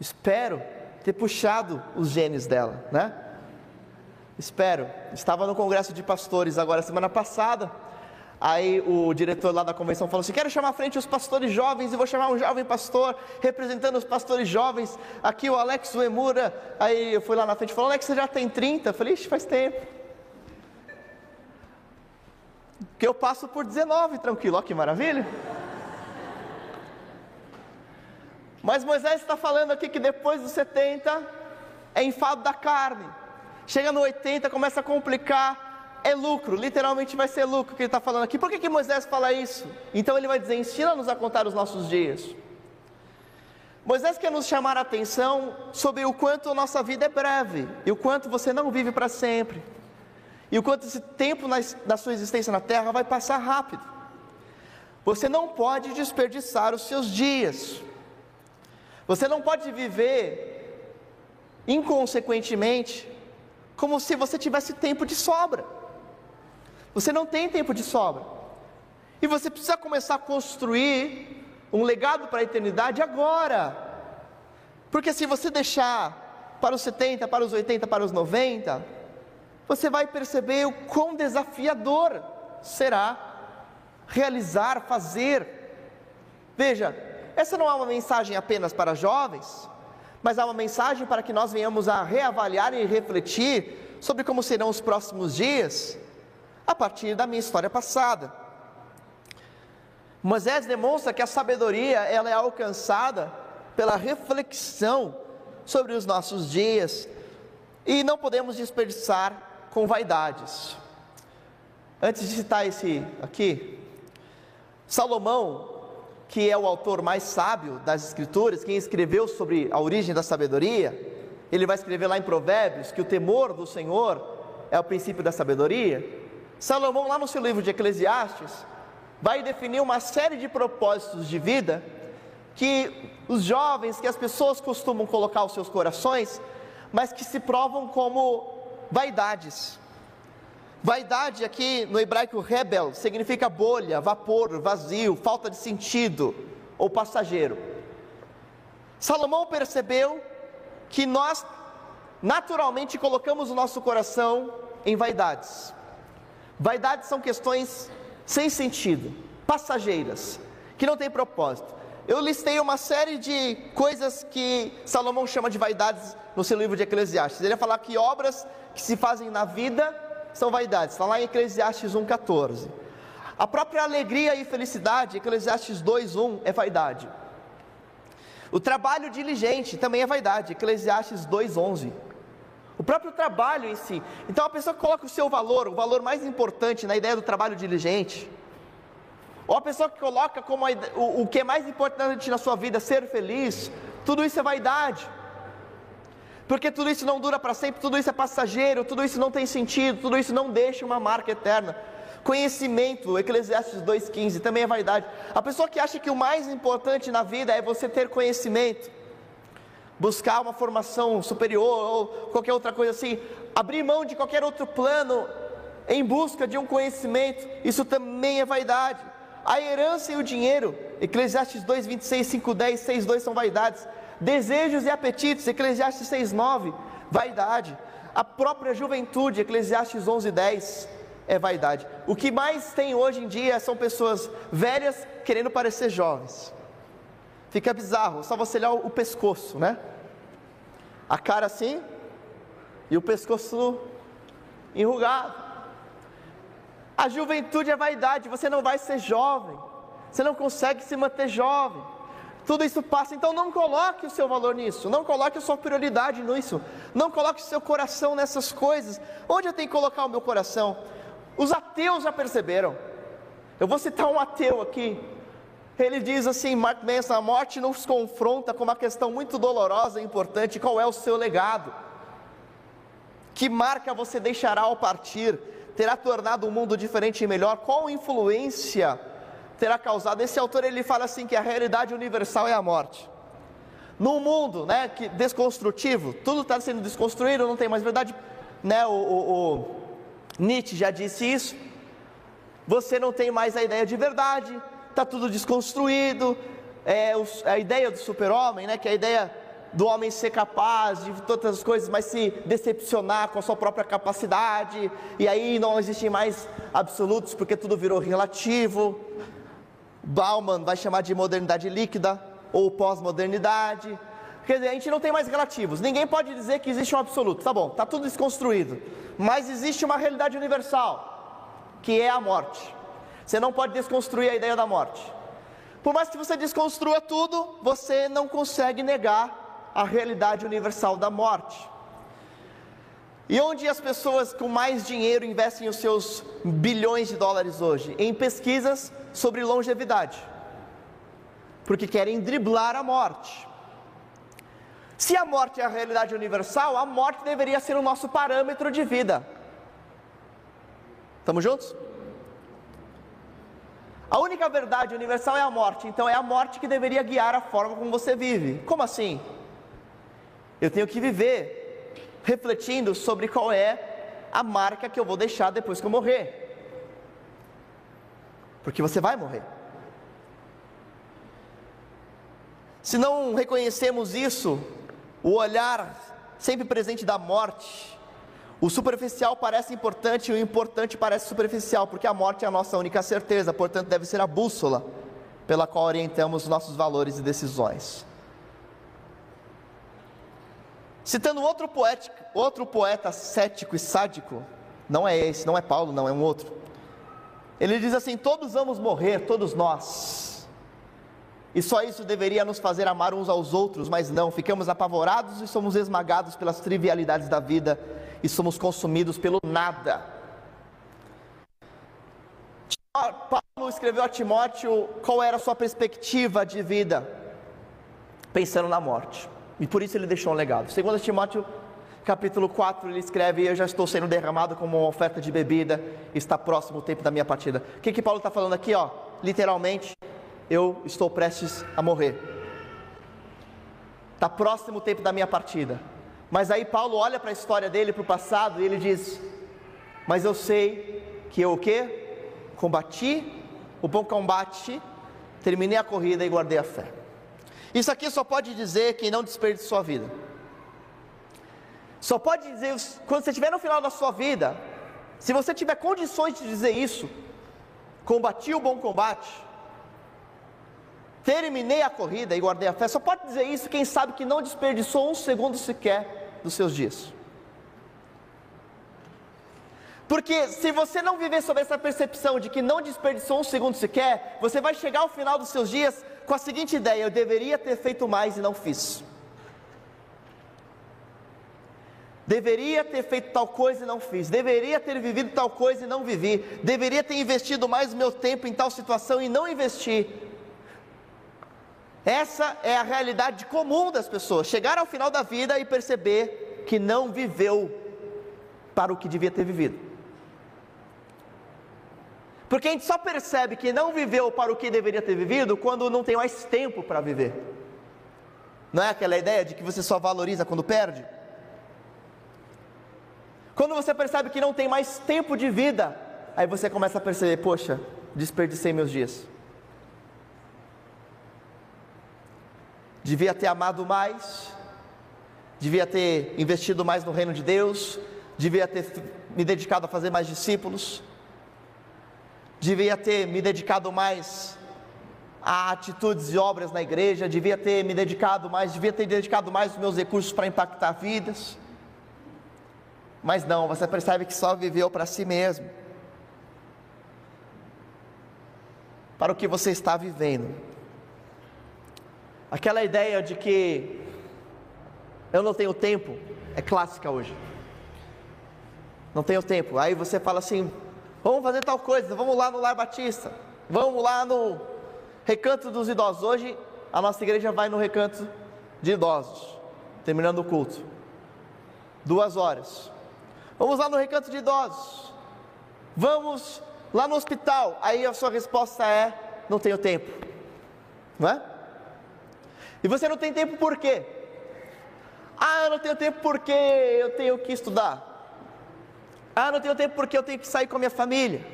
[0.00, 0.62] Espero
[1.04, 3.12] ter puxado os genes dela, né?
[4.38, 4.88] Espero.
[5.12, 7.70] Estava no congresso de pastores agora semana passada.
[8.40, 11.92] Aí o diretor lá da convenção falou assim: quero chamar à frente os pastores jovens
[11.92, 14.96] e vou chamar um jovem pastor representando os pastores jovens.
[15.22, 16.54] Aqui o Alex Uemura.
[16.78, 18.90] Aí eu fui lá na frente e falou: Alex, você já tem 30?
[18.90, 19.84] Eu falei: Ixi, faz tempo.
[22.96, 24.56] Que eu passo por 19, tranquilo.
[24.56, 25.26] Olha que maravilha.
[28.62, 31.26] Mas Moisés está falando aqui que depois dos 70
[31.92, 33.17] é enfado da carne.
[33.68, 38.00] Chega no 80, começa a complicar é lucro, literalmente vai ser lucro que ele está
[38.00, 38.38] falando aqui.
[38.38, 39.66] Por que, que Moisés fala isso?
[39.92, 42.34] Então ele vai dizer: ensina-nos a contar os nossos dias.
[43.84, 47.92] Moisés quer nos chamar a atenção sobre o quanto a nossa vida é breve e
[47.92, 49.62] o quanto você não vive para sempre,
[50.50, 53.82] e o quanto esse tempo na, da sua existência na terra vai passar rápido.
[55.04, 57.82] Você não pode desperdiçar os seus dias,
[59.06, 60.94] você não pode viver
[61.66, 63.17] inconsequentemente
[63.78, 65.64] como se você tivesse tempo de sobra.
[66.92, 68.24] Você não tem tempo de sobra.
[69.22, 73.76] E você precisa começar a construir um legado para a eternidade agora.
[74.90, 78.84] Porque se você deixar para os 70, para os 80, para os 90,
[79.68, 82.20] você vai perceber o quão desafiador
[82.60, 83.16] será
[84.08, 85.46] realizar, fazer.
[86.56, 86.96] Veja,
[87.36, 89.68] essa não é uma mensagem apenas para jovens,
[90.22, 94.68] mas é uma mensagem para que nós venhamos a reavaliar e refletir sobre como serão
[94.68, 95.96] os próximos dias
[96.66, 98.32] a partir da minha história passada.
[100.22, 103.32] Moisés demonstra que a sabedoria ela é alcançada
[103.76, 105.16] pela reflexão
[105.64, 107.08] sobre os nossos dias
[107.86, 109.32] e não podemos desperdiçar
[109.70, 110.76] com vaidades.
[112.02, 113.78] Antes de citar esse aqui,
[114.86, 115.77] Salomão,
[116.28, 121.16] que é o autor mais sábio das Escrituras, quem escreveu sobre a origem da sabedoria,
[121.50, 124.22] ele vai escrever lá em Provérbios que o temor do Senhor
[124.70, 126.06] é o princípio da sabedoria.
[126.58, 128.66] Salomão, lá no seu livro de Eclesiastes,
[129.22, 131.82] vai definir uma série de propósitos de vida
[132.54, 132.92] que
[133.26, 136.40] os jovens, que as pessoas costumam colocar aos seus corações,
[136.92, 138.58] mas que se provam como
[138.90, 139.78] vaidades.
[140.82, 146.34] Vaidade aqui no hebraico rebel significa bolha, vapor, vazio, falta de sentido
[146.78, 147.58] ou passageiro.
[149.00, 150.22] Salomão percebeu
[150.88, 151.44] que nós
[152.22, 154.54] naturalmente colocamos o nosso coração
[154.86, 155.74] em vaidades.
[156.58, 157.90] Vaidades são questões
[158.24, 159.12] sem sentido,
[159.46, 160.38] passageiras,
[160.76, 161.74] que não têm propósito.
[162.06, 166.84] Eu listei uma série de coisas que Salomão chama de vaidades no seu livro de
[166.84, 167.40] Eclesiastes.
[167.40, 170.07] Ele vai falar que obras que se fazem na vida
[170.38, 170.94] são vaidades.
[170.94, 172.68] Está lá em Eclesiastes 1,14.
[173.38, 177.08] A própria alegria e felicidade, Eclesiastes 2,1 é vaidade.
[178.50, 181.92] O trabalho diligente também é vaidade, Eclesiastes 2,11.
[182.78, 184.02] O próprio trabalho em si.
[184.28, 187.56] Então a pessoa coloca o seu valor, o valor mais importante na ideia do trabalho
[187.56, 188.30] diligente,
[189.46, 192.54] ou a pessoa que coloca como a, o, o que é mais importante na sua
[192.54, 193.70] vida, ser feliz,
[194.04, 195.08] tudo isso é vaidade
[196.48, 199.44] porque tudo isso não dura para sempre, tudo isso é passageiro, tudo isso não tem
[199.44, 201.76] sentido, tudo isso não deixa uma marca eterna.
[202.24, 205.04] Conhecimento, Eclesiastes 2,15, também é vaidade.
[205.34, 208.90] A pessoa que acha que o mais importante na vida é você ter conhecimento,
[209.98, 213.18] buscar uma formação superior ou qualquer outra coisa assim,
[213.54, 215.28] abrir mão de qualquer outro plano
[215.86, 219.00] em busca de um conhecimento, isso também é vaidade.
[219.44, 223.86] A herança e o dinheiro, Eclesiastes 2, 26, 5, 10, 6, 2 são vaidades
[224.20, 226.74] desejos e apetites, Eclesiastes 6:9,
[227.10, 227.76] vaidade.
[228.14, 230.88] A própria juventude, Eclesiastes 11:10,
[231.26, 231.86] é vaidade.
[232.06, 236.52] O que mais tem hoje em dia são pessoas velhas querendo parecer jovens.
[237.50, 239.78] Fica bizarro, só você olhar o pescoço, né?
[241.08, 241.82] A cara assim
[242.90, 243.78] e o pescoço
[244.74, 245.34] enrugado.
[246.96, 249.56] A juventude é vaidade, você não vai ser jovem,
[250.10, 251.82] você não consegue se manter jovem
[252.48, 253.14] tudo isso passa.
[253.14, 256.58] Então não coloque o seu valor nisso, não coloque a sua prioridade nisso,
[256.94, 258.98] não coloque o seu coração nessas coisas.
[259.28, 260.78] Onde eu tenho que colocar o meu coração?
[261.36, 262.74] Os ateus já perceberam.
[263.60, 264.98] Eu vou citar um ateu aqui.
[265.78, 270.04] Ele diz assim: Mark Manson, a morte nos confronta com uma questão muito dolorosa e
[270.04, 271.70] importante: qual é o seu legado?
[273.34, 275.38] Que marca você deixará ao partir?
[275.76, 277.58] Terá tornado o mundo diferente e melhor?
[277.58, 278.98] Qual influência
[279.58, 280.22] terá causado.
[280.22, 283.08] Esse autor ele fala assim que a realidade universal é a morte.
[283.98, 288.14] No mundo, né, que desconstrutivo, tudo está sendo desconstruído, não tem mais verdade,
[288.62, 288.86] né?
[288.86, 289.68] O, o, o
[290.38, 291.56] Nietzsche já disse isso.
[292.66, 296.38] Você não tem mais a ideia de verdade, está tudo desconstruído.
[296.86, 297.12] É,
[297.44, 299.34] a ideia do super-homem, né, que é a ideia
[299.72, 303.84] do homem ser capaz de todas as coisas, mas se decepcionar com a sua própria
[303.84, 308.98] capacidade, e aí não existem mais absolutos porque tudo virou relativo.
[310.08, 312.18] Bauman vai chamar de modernidade líquida
[312.50, 313.98] ou pós-modernidade.
[314.46, 315.82] Quer dizer, a gente não tem mais relativos.
[315.82, 317.44] Ninguém pode dizer que existe um absoluto.
[317.44, 318.80] Tá bom, tá tudo desconstruído.
[319.18, 322.74] Mas existe uma realidade universal, que é a morte.
[323.26, 325.12] Você não pode desconstruir a ideia da morte.
[325.82, 331.68] Por mais que você desconstrua tudo, você não consegue negar a realidade universal da morte.
[333.28, 337.94] E onde as pessoas com mais dinheiro investem os seus bilhões de dólares hoje?
[337.98, 340.18] Em pesquisas sobre longevidade,
[341.66, 343.46] porque querem driblar a morte.
[344.96, 348.82] Se a morte é a realidade universal, a morte deveria ser o nosso parâmetro de
[348.82, 349.24] vida.
[351.20, 351.76] Estamos juntos?
[354.10, 357.42] A única verdade universal é a morte, então é a morte que deveria guiar a
[357.42, 358.60] forma como você vive.
[358.64, 359.20] Como assim?
[360.60, 361.67] Eu tenho que viver
[362.22, 366.48] refletindo sobre qual é a marca que eu vou deixar depois que eu morrer
[368.68, 369.42] porque você vai morrer.
[372.82, 374.60] Se não reconhecemos isso,
[375.22, 377.98] o olhar sempre presente da morte,
[378.60, 382.76] o superficial parece importante e o importante parece superficial, porque a morte é a nossa
[382.76, 384.84] única certeza, portanto, deve ser a bússola
[385.46, 388.04] pela qual orientamos nossos valores e decisões.
[391.08, 394.42] Citando outro, poético, outro poeta cético e sádico,
[394.86, 396.52] não é esse, não é Paulo, não é um outro.
[397.58, 400.46] Ele diz assim: todos vamos morrer, todos nós.
[401.54, 405.48] E só isso deveria nos fazer amar uns aos outros, mas não, ficamos apavorados e
[405.48, 407.80] somos esmagados pelas trivialidades da vida
[408.22, 410.04] e somos consumidos pelo nada.
[412.92, 417.08] Paulo escreveu a Timóteo qual era a sua perspectiva de vida,
[418.30, 419.26] pensando na morte.
[419.60, 420.70] E por isso ele deixou um legado.
[420.70, 421.44] Segundo Timóteo,
[422.04, 425.82] capítulo 4, ele escreve: Eu já estou sendo derramado como uma oferta de bebida,
[426.14, 427.62] está próximo o tempo da minha partida.
[427.76, 428.74] O que, que Paulo está falando aqui?
[428.74, 428.90] Ó,
[429.22, 429.96] literalmente,
[430.48, 432.18] eu estou prestes a morrer.
[434.14, 435.80] Está próximo o tempo da minha partida.
[436.30, 439.20] Mas aí Paulo olha para a história dele, para o passado, e ele diz:
[440.06, 442.04] Mas eu sei que eu o quê?
[442.56, 443.38] Combati
[443.80, 444.80] o bom combate,
[445.42, 446.97] terminei a corrida e guardei a fé.
[447.74, 450.10] Isso aqui só pode dizer quem não desperdiçou a vida.
[452.00, 452.74] Só pode dizer
[453.06, 454.56] quando você estiver no final da sua vida,
[455.18, 457.08] se você tiver condições de dizer isso,
[458.04, 459.28] combati o bom combate,
[461.24, 462.88] terminei a corrida e guardei a fé.
[462.88, 467.12] Só pode dizer isso quem sabe que não desperdiçou um segundo sequer dos seus dias.
[470.06, 474.38] Porque se você não viver sob essa percepção de que não desperdiçou um segundo sequer,
[474.40, 477.76] você vai chegar ao final dos seus dias com a seguinte ideia: eu deveria ter
[477.76, 479.02] feito mais e não fiz.
[482.26, 484.28] Deveria ter feito tal coisa e não fiz.
[484.28, 486.36] Deveria ter vivido tal coisa e não vivi.
[486.62, 490.06] Deveria ter investido mais meu tempo em tal situação e não investi.
[492.04, 494.46] Essa é a realidade comum das pessoas.
[494.46, 497.74] Chegar ao final da vida e perceber que não viveu
[498.74, 499.87] para o que devia ter vivido.
[502.48, 505.90] Porque a gente só percebe que não viveu para o que deveria ter vivido quando
[505.90, 507.34] não tem mais tempo para viver.
[508.72, 511.04] Não é aquela ideia de que você só valoriza quando perde?
[513.54, 515.96] Quando você percebe que não tem mais tempo de vida,
[516.36, 517.78] aí você começa a perceber: poxa,
[518.14, 519.26] desperdicei meus dias.
[523.02, 524.52] Devia ter amado mais,
[525.58, 527.98] devia ter investido mais no reino de Deus,
[528.38, 528.86] devia ter
[529.36, 531.02] me dedicado a fazer mais discípulos
[532.60, 534.58] devia ter me dedicado mais
[535.40, 539.72] a atitudes e obras na igreja, devia ter me dedicado mais, devia ter dedicado mais
[539.72, 541.56] os meus recursos para impactar vidas.
[543.22, 545.68] Mas não, você percebe que só viveu para si mesmo.
[549.18, 550.54] Para o que você está vivendo.
[552.50, 554.00] Aquela ideia de que
[555.32, 556.16] eu não tenho tempo
[556.56, 557.34] é clássica hoje.
[559.14, 559.78] Não tenho tempo.
[559.78, 560.70] Aí você fala assim:
[561.22, 563.32] Vamos fazer tal coisa, vamos lá no Lar Batista,
[563.68, 564.60] vamos lá no
[565.24, 566.22] Recanto dos Idosos.
[566.22, 566.56] Hoje
[566.92, 568.28] a nossa igreja vai no Recanto
[568.80, 569.58] de Idosos,
[570.04, 570.80] terminando o culto.
[572.04, 572.90] Duas horas.
[573.58, 575.12] Vamos lá no Recanto de Idosos.
[575.96, 576.62] Vamos
[576.94, 577.76] lá no hospital.
[577.82, 579.12] Aí a sua resposta é:
[579.50, 580.26] não tenho tempo.
[581.18, 581.42] Não é?
[582.82, 584.06] E você não tem tempo por quê?
[585.36, 588.07] Ah, eu não tenho tempo porque eu tenho que estudar.
[589.40, 591.46] Ah, não tenho tempo porque eu tenho que sair com a minha família.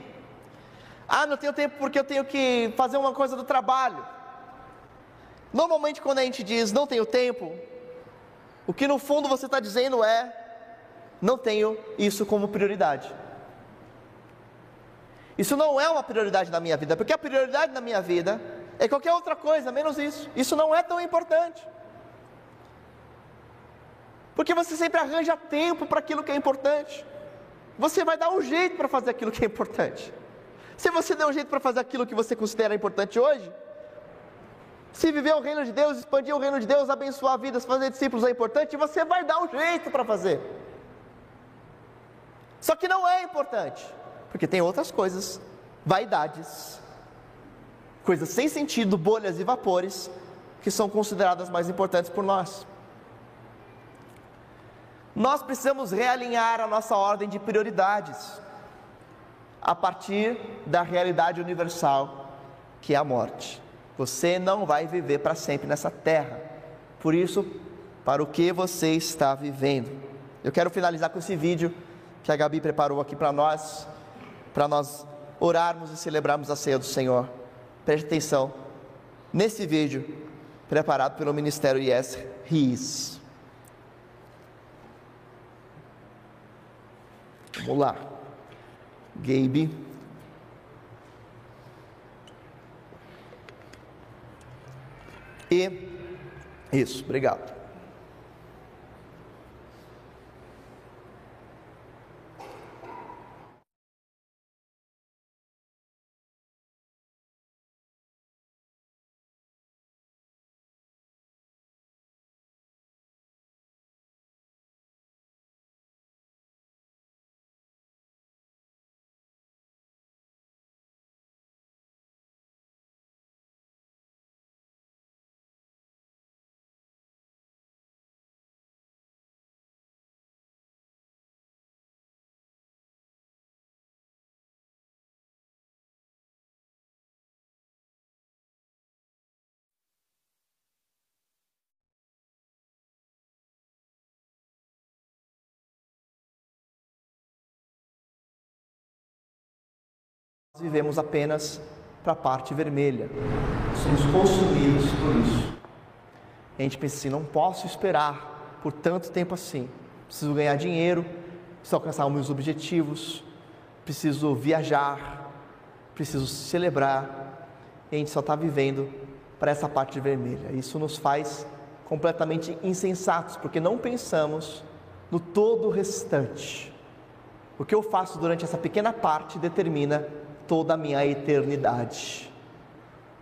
[1.06, 4.02] Ah, não tenho tempo porque eu tenho que fazer uma coisa do trabalho.
[5.52, 7.52] Normalmente, quando a gente diz não tenho tempo,
[8.66, 10.32] o que no fundo você está dizendo é:
[11.20, 13.14] não tenho isso como prioridade.
[15.36, 18.40] Isso não é uma prioridade na minha vida, porque a prioridade na minha vida
[18.78, 20.30] é qualquer outra coisa, menos isso.
[20.34, 21.62] Isso não é tão importante.
[24.34, 27.04] Porque você sempre arranja tempo para aquilo que é importante.
[27.78, 30.12] Você vai dar um jeito para fazer aquilo que é importante.
[30.76, 33.52] Se você der um jeito para fazer aquilo que você considera importante hoje,
[34.92, 38.24] se viver o reino de Deus, expandir o reino de Deus, abençoar vidas, fazer discípulos
[38.24, 40.40] é importante, você vai dar um jeito para fazer.
[42.60, 43.84] Só que não é importante,
[44.30, 45.40] porque tem outras coisas,
[45.84, 46.80] vaidades,
[48.04, 50.08] coisas sem sentido, bolhas e vapores,
[50.62, 52.66] que são consideradas mais importantes por nós.
[55.14, 58.40] Nós precisamos realinhar a nossa ordem de prioridades
[59.62, 62.24] a partir da realidade universal
[62.80, 63.62] que é a morte.
[63.96, 66.38] Você não vai viver para sempre nessa terra.
[67.00, 67.46] Por isso,
[68.04, 69.90] para o que você está vivendo?
[70.42, 71.72] Eu quero finalizar com esse vídeo
[72.22, 73.86] que a Gabi preparou aqui para nós,
[74.52, 75.06] para nós
[75.40, 77.28] orarmos e celebrarmos a ceia do Senhor.
[77.86, 78.52] Preste atenção
[79.32, 80.04] nesse vídeo
[80.68, 83.20] preparado pelo Ministério Yes.
[87.58, 87.96] Vamos lá.
[89.16, 89.70] Gabe.
[95.50, 95.88] E
[96.72, 97.53] isso, obrigado.
[150.60, 151.60] Vivemos apenas
[152.04, 153.10] para a parte vermelha.
[153.82, 155.52] Somos consumidos por isso.
[156.56, 159.68] A gente pensa assim: não posso esperar por tanto tempo assim.
[160.06, 161.04] Preciso ganhar dinheiro,
[161.58, 163.24] preciso alcançar meus objetivos,
[163.84, 165.28] preciso viajar,
[165.92, 167.48] preciso celebrar.
[167.90, 168.88] E a gente só está vivendo
[169.40, 170.52] para essa parte vermelha.
[170.52, 171.44] Isso nos faz
[171.88, 174.62] completamente insensatos, porque não pensamos
[175.10, 176.72] no todo o restante.
[177.58, 180.06] O que eu faço durante essa pequena parte determina
[180.46, 182.30] toda a minha eternidade.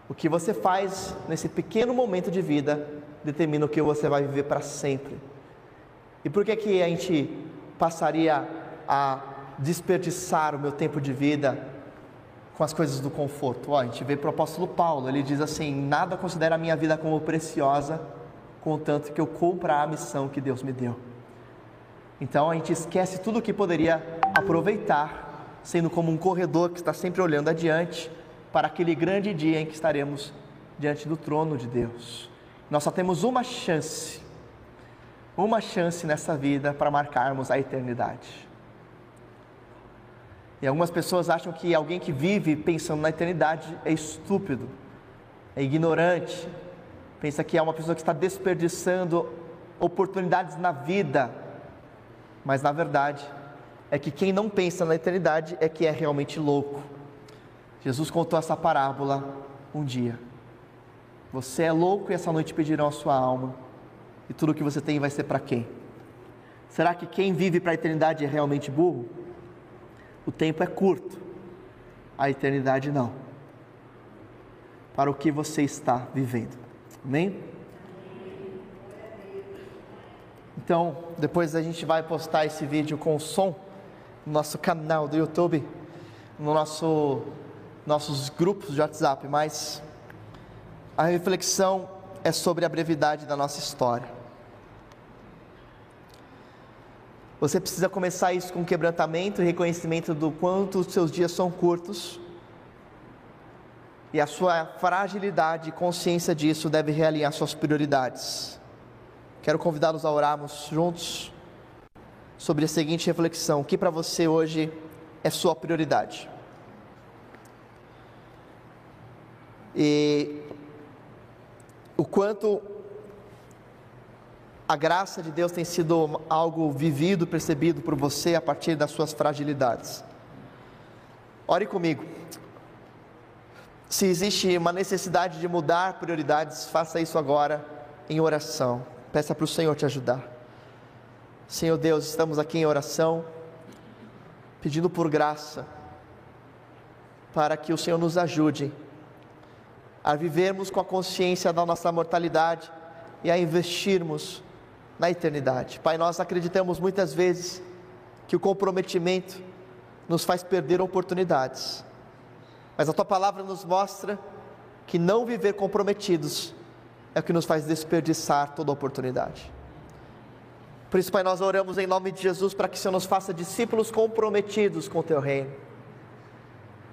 [0.08, 2.86] O que você faz nesse pequeno momento de vida
[3.24, 5.16] determina o que você vai viver para sempre.
[6.24, 7.30] E por que que a gente
[7.78, 8.46] passaria
[8.86, 9.20] a
[9.58, 11.66] desperdiçar o meu tempo de vida
[12.56, 13.72] com as coisas do conforto?
[13.72, 16.76] Ó, a gente vê para o apóstolo Paulo, ele diz assim: Nada considera a minha
[16.76, 18.00] vida como preciosa,
[18.60, 20.96] contanto que eu cumpra a missão que Deus me deu.
[22.20, 24.02] Então a gente esquece tudo o que poderia
[24.34, 25.31] aproveitar
[25.62, 28.10] sendo como um corredor que está sempre olhando adiante
[28.52, 30.32] para aquele grande dia em que estaremos
[30.78, 32.30] diante do trono de Deus.
[32.70, 34.20] Nós só temos uma chance,
[35.36, 38.48] uma chance nessa vida para marcarmos a eternidade.
[40.60, 44.68] E algumas pessoas acham que alguém que vive pensando na eternidade é estúpido,
[45.56, 46.48] é ignorante,
[47.20, 49.28] pensa que é uma pessoa que está desperdiçando
[49.80, 51.30] oportunidades na vida,
[52.44, 53.28] mas na verdade,
[53.92, 56.82] é que quem não pensa na eternidade é que é realmente louco.
[57.84, 59.22] Jesus contou essa parábola
[59.74, 60.18] um dia.
[61.30, 63.54] Você é louco e essa noite pedirão a sua alma,
[64.30, 65.68] e tudo que você tem vai ser para quem?
[66.70, 69.06] Será que quem vive para a eternidade é realmente burro?
[70.26, 71.20] O tempo é curto,
[72.16, 73.12] a eternidade não.
[74.96, 76.56] Para o que você está vivendo.
[77.04, 77.38] Amém?
[80.56, 83.54] Então, depois a gente vai postar esse vídeo com som
[84.26, 85.66] no nosso canal do YouTube,
[86.38, 87.22] no nosso
[87.86, 89.82] nossos grupos de WhatsApp, mas
[90.96, 91.88] a reflexão
[92.22, 94.06] é sobre a brevidade da nossa história.
[97.40, 102.20] Você precisa começar isso com quebrantamento e reconhecimento do quanto os seus dias são curtos.
[104.12, 108.60] E a sua fragilidade e consciência disso deve realinhar suas prioridades.
[109.42, 111.32] Quero convidá-los a orarmos juntos
[112.42, 114.72] sobre a seguinte reflexão: o que para você hoje
[115.22, 116.28] é sua prioridade?
[119.76, 120.42] E
[121.96, 122.60] o quanto
[124.68, 129.12] a graça de Deus tem sido algo vivido, percebido por você a partir das suas
[129.12, 130.02] fragilidades.
[131.46, 132.04] Ore comigo.
[133.88, 137.64] Se existe uma necessidade de mudar prioridades, faça isso agora
[138.08, 138.84] em oração.
[139.12, 140.31] Peça para o Senhor te ajudar.
[141.52, 143.26] Senhor Deus, estamos aqui em oração,
[144.62, 145.66] pedindo por graça,
[147.34, 148.72] para que o Senhor nos ajude
[150.02, 152.72] a vivermos com a consciência da nossa mortalidade
[153.22, 154.42] e a investirmos
[154.98, 155.78] na eternidade.
[155.80, 157.62] Pai, nós acreditamos muitas vezes
[158.26, 159.38] que o comprometimento
[160.08, 161.84] nos faz perder oportunidades,
[162.78, 164.18] mas a tua palavra nos mostra
[164.86, 166.54] que não viver comprometidos
[167.14, 169.52] é o que nos faz desperdiçar toda oportunidade.
[170.92, 173.32] Por isso, Pai, nós oramos em nome de Jesus para que o Senhor nos faça
[173.32, 175.50] discípulos comprometidos com o Teu reino,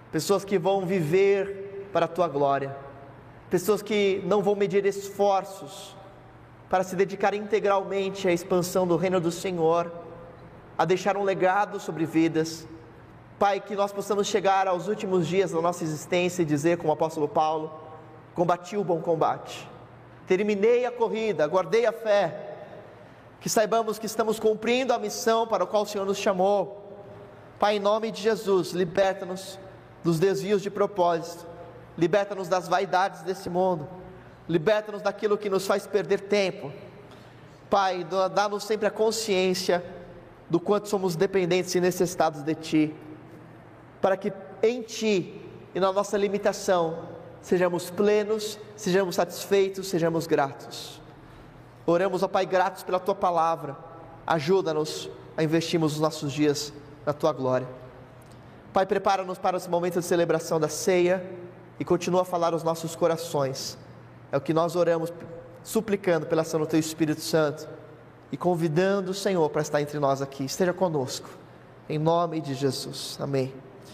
[0.10, 2.74] pessoas que vão viver para a Tua glória,
[3.50, 5.98] pessoas que não vão medir esforços
[6.70, 9.92] para se dedicar integralmente à expansão do reino do Senhor,
[10.78, 12.66] a deixar um legado sobre vidas.
[13.38, 16.94] Pai, que nós possamos chegar aos últimos dias da nossa existência e dizer, como o
[16.94, 17.70] apóstolo Paulo:
[18.34, 19.70] combati o bom combate,
[20.26, 22.46] terminei a corrida, guardei a fé
[23.40, 26.86] que saibamos que estamos cumprindo a missão para a qual o Senhor nos chamou.
[27.58, 29.60] Pai, em nome de Jesus, liberta-nos
[30.04, 31.46] dos desvios de propósito,
[31.98, 33.88] liberta-nos das vaidades desse mundo,
[34.48, 36.72] liberta-nos daquilo que nos faz perder tempo.
[37.70, 39.84] Pai, dá-nos sempre a consciência
[40.50, 42.96] do quanto somos dependentes e necessitados de Ti,
[44.02, 44.34] para que
[44.64, 45.42] em Ti
[45.76, 47.10] e na nossa limitação
[47.42, 50.99] sejamos plenos, sejamos satisfeitos, sejamos gratos.
[51.86, 53.78] Oramos, ó Pai, gratos pela tua palavra.
[54.26, 56.74] Ajuda-nos a investirmos os nossos dias
[57.06, 57.68] na tua glória.
[58.72, 61.26] Pai, prepara-nos para esse momento de celebração da ceia
[61.80, 63.78] e continua a falar aos nossos corações.
[64.32, 65.12] É o que nós oramos,
[65.64, 67.68] suplicando pela ação do teu Espírito Santo
[68.32, 70.44] e convidando o Senhor para estar entre nós aqui.
[70.46, 71.30] Esteja conosco.
[71.88, 73.18] Em nome de Jesus.
[73.20, 73.52] Amém.